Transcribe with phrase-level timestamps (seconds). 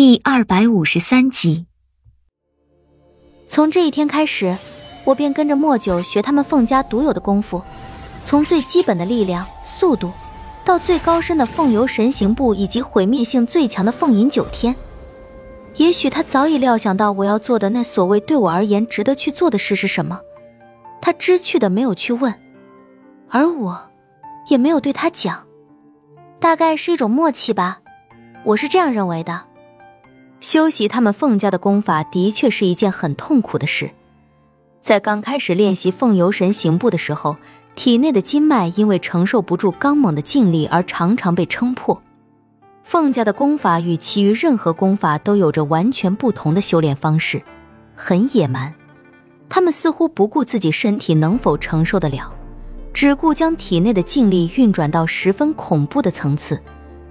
[0.00, 1.66] 第二百五十三集。
[3.48, 4.56] 从这一天开始，
[5.02, 7.60] 我便跟着莫九学他们凤家独有的功夫，
[8.22, 10.12] 从最基本的力量、速度，
[10.64, 14.72] 到最高深的凤游神行步，以及毁灭性最强的凤吟九天。
[15.74, 20.20] 也许他早已料想到我要做的那所谓对我而言值得去做的事是什么，
[21.02, 22.32] 他知趣的没有去问，
[23.28, 23.90] 而我，
[24.48, 25.44] 也没有对他讲。
[26.38, 27.80] 大概是一种默契吧，
[28.44, 29.47] 我是这样认为的。
[30.40, 33.90] 修习他们凤家的功法的确是一件很痛苦的事，
[34.80, 37.36] 在刚开始练习凤游神行步的时候，
[37.74, 42.00] 体内的筋脉因为承受不住刚猛的劲力而常常被撑破。
[42.84, 47.42] 凤家的功法与其余任何功法都有着完全不同的修炼方式，
[47.94, 48.72] 很野蛮。
[49.48, 52.32] 他们似乎不顾自己身体能否承受得了，
[52.94, 56.60] 只顾将体内的劲力运转到十分恐怖的层次。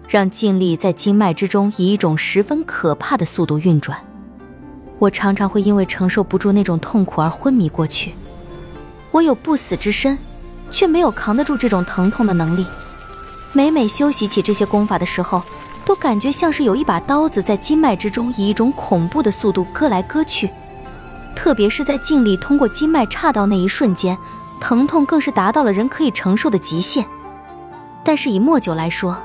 [0.08, 4.00] 让劲力在经脉之中以一种十分可怕的速度运转，
[5.00, 8.14] 我常常会因为承受不住那种痛苦而昏迷过去。
[9.12, 10.18] 我有不死之身，
[10.72, 12.66] 却没有扛得住这种疼痛的能力。
[13.52, 15.42] 每每修习起这些功法的时候，
[15.84, 20.50] 都感觉像是有一把刀子在经脉之中以一种恐怖的速度割来割去。
[21.36, 24.18] 特别是在劲力通过经脉岔道那一瞬间，
[24.60, 27.06] 疼痛更是达到了人可以承受的极限。
[28.04, 29.18] 但是以墨酒来说，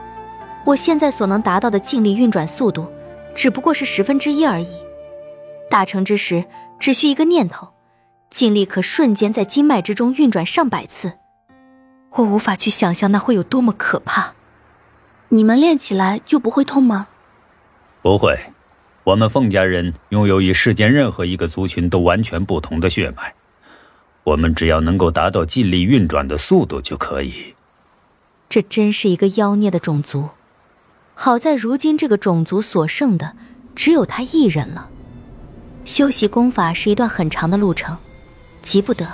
[0.64, 2.88] 我现在所能达到的静力运转速度，
[3.34, 4.68] 只不过是十分之一而已。
[5.68, 6.44] 大成之时，
[6.78, 7.68] 只需一个念头，
[8.30, 11.14] 静力可瞬间在经脉之中运转上百次。
[12.12, 14.34] 我无法去想象那会有多么可怕。
[15.30, 17.08] 你们练起来就不会痛吗？
[18.02, 18.38] 不会，
[19.04, 23.34] 我们凤家人拥有与世间任何一个族群都完全不同的血脉，
[24.24, 27.54] 我们只要能够达到尽力运转的速度就可以。
[28.48, 30.28] 这真是一个妖孽的种族。
[31.24, 33.34] 好在如今这个种族所剩的
[33.76, 34.88] 只有他一人了。
[35.84, 37.96] 修习功法是一段很长的路程，
[38.60, 39.06] 急不得。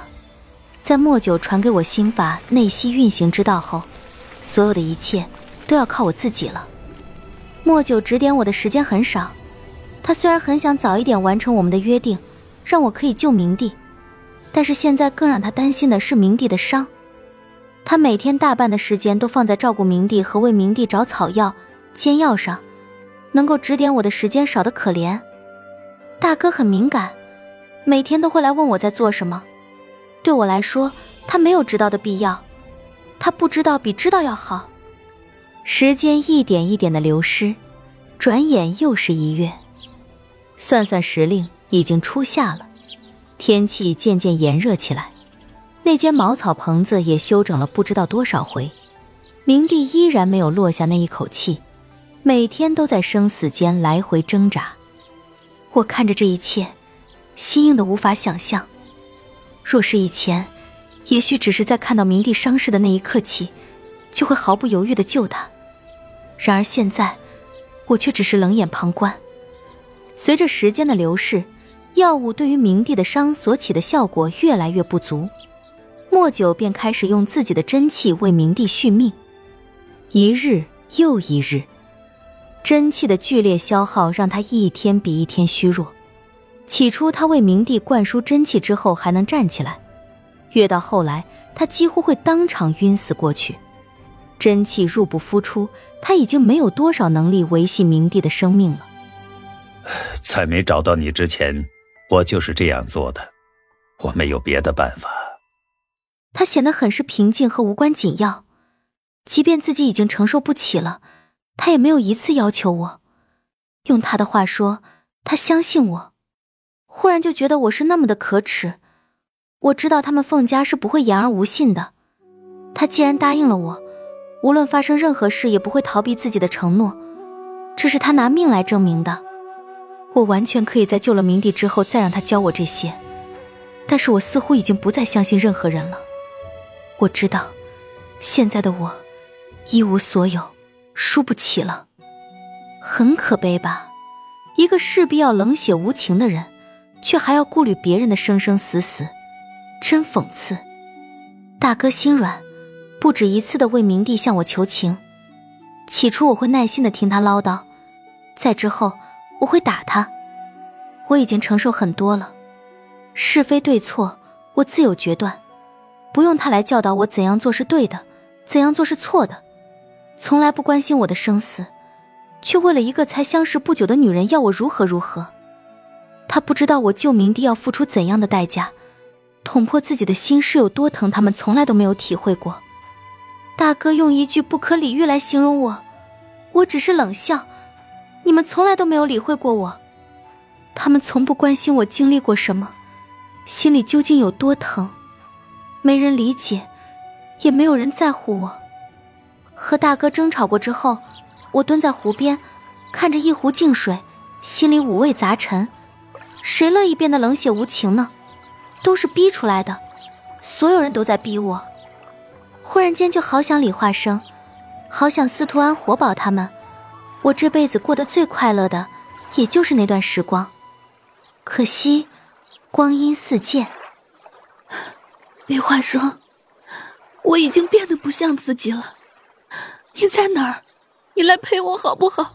[0.81, 3.83] 在莫九传给我心法内息运行之道后，
[4.41, 5.27] 所有的一切
[5.67, 6.67] 都要靠我自己了。
[7.63, 9.31] 莫九指点我的时间很少，
[10.03, 12.17] 他虽然很想早一点完成我们的约定，
[12.65, 13.71] 让我可以救明帝，
[14.51, 16.87] 但是现在更让他担心的是明帝的伤。
[17.85, 21.55] 他每天大半的时间都放在照顾明帝和为明帝找草药。
[21.99, 22.61] 煎药上，
[23.33, 25.21] 能够指点我的时间少得可怜。
[26.21, 27.13] 大哥很敏感，
[27.85, 29.43] 每天都会来问我在做什么。
[30.23, 30.93] 对我来说，
[31.27, 32.41] 他没有知道的必要，
[33.19, 34.69] 他不知道比知道要好。
[35.65, 37.57] 时间一点一点的流失，
[38.17, 39.53] 转眼又是一月。
[40.57, 42.61] 算算时令，已经初夏了，
[43.39, 45.11] 天气渐渐炎热起来。
[45.83, 48.71] 那间茅草棚子也修整了不知道多少回，
[49.45, 51.61] 明帝依然没有落下那一口气。
[52.29, 54.75] 每天都在生死间来回挣扎，
[55.73, 56.67] 我看着这一切，
[57.37, 58.67] 心硬的无法想象。
[59.65, 60.47] 若是以前，
[61.07, 63.49] 也许只是在看到明帝伤势的那一刻起，
[64.11, 65.49] 就会毫不犹豫的救他。
[66.37, 67.17] 然而现在，
[67.87, 69.17] 我却只是冷眼旁观。
[70.15, 71.43] 随着时间的流逝，
[71.95, 75.27] 药物对于明帝的伤所起的效果越来越不足，
[76.11, 79.11] 莫九便开始用自己的真气为明帝续命。
[80.11, 80.65] 一日
[80.97, 81.63] 又一日。
[82.69, 85.91] 真气的剧烈消耗让他一天比一天虚弱。
[86.67, 89.81] 起初，他为明帝灌输真气之后还能站起来，
[90.53, 91.25] 越到后来，
[91.55, 93.57] 他几乎会当场晕死过去。
[94.39, 95.67] 真气入不敷出，
[96.03, 98.87] 他已经没有多少能力维系明帝的生命了。
[100.21, 101.65] 在没找到你之前，
[102.11, 103.27] 我就是这样做的，
[104.01, 105.09] 我没有别的办法。
[106.35, 108.45] 他显得很是平静和无关紧要，
[109.25, 111.01] 即便自己已经承受不起了。
[111.59, 113.01] 他也没有一次要求我，
[113.83, 114.83] 用他的话说，
[115.25, 116.13] 他相信我。
[116.87, 118.75] 忽然就觉得我是那么的可耻。
[119.59, 121.91] 我知道他们凤家是不会言而无信的。
[122.75, 123.83] 他既然答应了我，
[124.43, 126.97] 无论发生任何事也不会逃避自己的承诺，
[127.77, 129.23] 这是他拿命来证明的。
[130.15, 132.95] 我完全可以在救了明帝之后再让他教我这些，
[133.89, 135.99] 但是我似乎已经不再相信任何人了。
[136.99, 137.49] 我知道，
[138.21, 138.93] 现在的我
[139.71, 140.41] 一无所有。
[141.01, 141.87] 输不起了，
[142.83, 143.87] 很可悲吧？
[144.57, 146.45] 一个势必要冷血无情的人，
[147.01, 149.07] 却还要顾虑别人的生生死死，
[149.81, 150.59] 真讽刺。
[151.61, 152.41] 大哥心软，
[153.01, 154.99] 不止一次的为明帝向我求情。
[155.87, 157.61] 起初我会耐心的听他唠叨，
[158.37, 158.93] 再之后
[159.41, 160.09] 我会打他。
[161.07, 162.33] 我已经承受很多了，
[163.15, 164.19] 是非对错
[164.55, 165.39] 我自有决断，
[166.13, 168.01] 不用他来教导我怎样做是对的，
[168.49, 169.45] 怎样做是错的。
[170.21, 171.67] 从来不关心我的生死，
[172.43, 175.27] 却为了一个才相识不久的女人要我如何如何。
[176.29, 178.71] 他不知道我救明帝要付出怎样的代价，
[179.45, 182.61] 捅破自己的心是有多疼，他们从来都没有体会过。
[183.57, 185.79] 大哥用一句不可理喻来形容我，
[186.53, 187.47] 我只是冷笑。
[188.25, 189.79] 你们从来都没有理会过我，
[190.75, 192.73] 他们从不关心我经历过什么，
[193.47, 194.91] 心里究竟有多疼，
[195.81, 196.67] 没人理解，
[197.41, 198.59] 也没有人在乎我。
[199.61, 200.99] 和大哥争吵过之后，
[201.51, 202.39] 我蹲在湖边，
[202.93, 203.99] 看着一湖静水，
[204.41, 205.69] 心里五味杂陈。
[206.43, 208.11] 谁乐意变得冷血无情呢？
[208.85, 209.77] 都是逼出来的，
[210.41, 211.61] 所有人都在逼我。
[212.63, 214.21] 忽然间就好想李化生，
[214.89, 216.49] 好想司徒安、活宝他们。
[217.23, 218.87] 我这辈子过得最快乐的，
[219.35, 220.49] 也就是那段时光。
[221.43, 222.07] 可惜，
[222.71, 223.67] 光阴似箭。
[225.47, 226.21] 李化生，
[227.23, 228.95] 我已经变得不像自己了。
[229.95, 230.63] 你在哪儿？
[231.15, 232.35] 你来陪我好不好？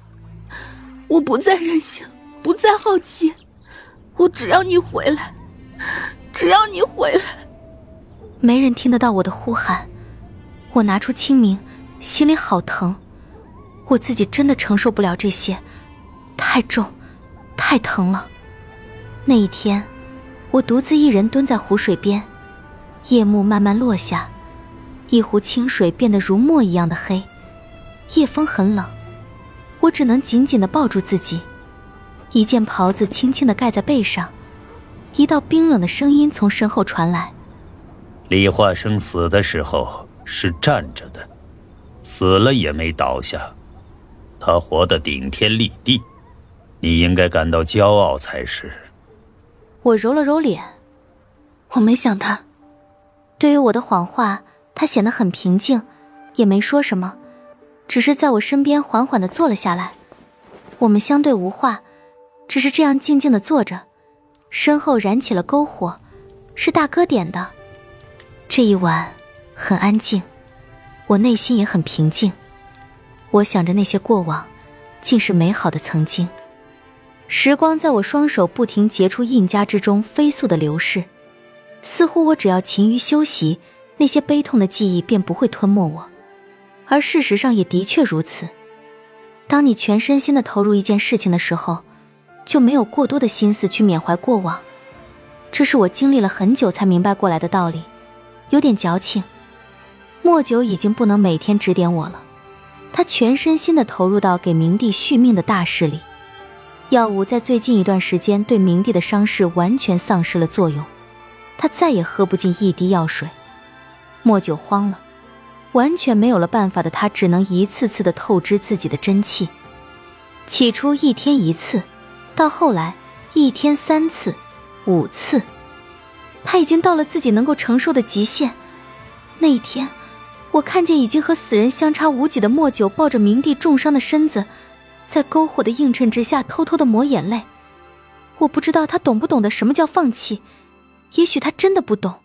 [1.07, 2.05] 我不再任性，
[2.41, 3.33] 不再好奇，
[4.17, 5.33] 我只要你回来，
[6.31, 7.23] 只要你回来。
[8.39, 9.87] 没人听得到我的呼喊。
[10.73, 11.57] 我拿出清明，
[11.99, 12.95] 心里好疼。
[13.87, 15.57] 我自己真的承受不了这些，
[16.35, 16.91] 太重，
[17.55, 18.27] 太疼了。
[19.23, 19.81] 那一天，
[20.51, 22.21] 我独自一人蹲在湖水边，
[23.09, 24.29] 夜幕慢慢落下，
[25.09, 27.21] 一湖清水变得如墨一样的黑。
[28.15, 28.85] 夜风很冷，
[29.79, 31.41] 我只能紧紧的抱住自己，
[32.31, 34.29] 一件袍子轻轻的盖在背上。
[35.15, 37.31] 一道冰冷的声音从身后传来
[38.29, 41.27] ：“李化生死的时候是站着的，
[42.01, 43.39] 死了也没倒下。”
[44.39, 46.01] 他活得顶天立地，
[46.79, 48.71] 你应该感到骄傲才是。
[49.83, 50.63] 我揉了揉脸，
[51.71, 52.41] 我没想他。
[53.37, 54.41] 对于我的谎话，
[54.73, 55.83] 他显得很平静，
[56.35, 57.17] 也没说什么，
[57.87, 59.93] 只是在我身边缓缓的坐了下来。
[60.79, 61.81] 我们相对无话，
[62.47, 63.81] 只是这样静静的坐着。
[64.49, 65.99] 身后燃起了篝火，
[66.55, 67.49] 是大哥点的。
[68.47, 69.13] 这一晚
[69.55, 70.21] 很安静，
[71.07, 72.31] 我内心也很平静。
[73.31, 74.45] 我想着那些过往，
[75.01, 76.29] 竟是美好的曾经。
[77.27, 81.03] 时光在我双手不停结出印加之中飞速的流逝，
[81.81, 83.59] 似乎我只要勤于休息，
[83.97, 86.09] 那些悲痛的记忆便不会吞没我。
[86.93, 88.47] 而事实上也的确如此。
[89.47, 91.79] 当你全身心的投入一件事情的时候，
[92.45, 94.59] 就没有过多的心思去缅怀过往。
[95.51, 97.81] 这是我经历了很久才明白过来的道理，
[98.51, 99.23] 有点矫情。
[100.21, 102.21] 莫九已经不能每天指点我了。
[102.91, 105.99] 他全身心的投入到给明帝续命的大事里，
[106.89, 110.85] 药物在最近一段时间对明帝的伤势完全丧失了作用，
[111.57, 113.27] 他再也喝不进一滴药水。
[114.21, 114.99] 莫九慌了，
[115.73, 119.49] 完全没有了办法的他只能一次次的透支自己的真气，
[120.47, 121.83] 起初一天一次，
[122.35, 122.95] 到后来
[123.33, 124.33] 一天三次、
[124.85, 125.41] 五次，
[126.43, 128.53] 他已经到了自己能够承受的极限。
[129.39, 129.87] 那一天。
[130.53, 134.45] 我看见已经和死人相差无几的莫九抱着明帝重伤的身子，
[135.07, 137.41] 在篝火的映衬之下偷偷的抹眼泪。
[138.37, 140.43] 我不知道他懂不懂得什么叫放弃，
[141.15, 142.19] 也许他真的不懂。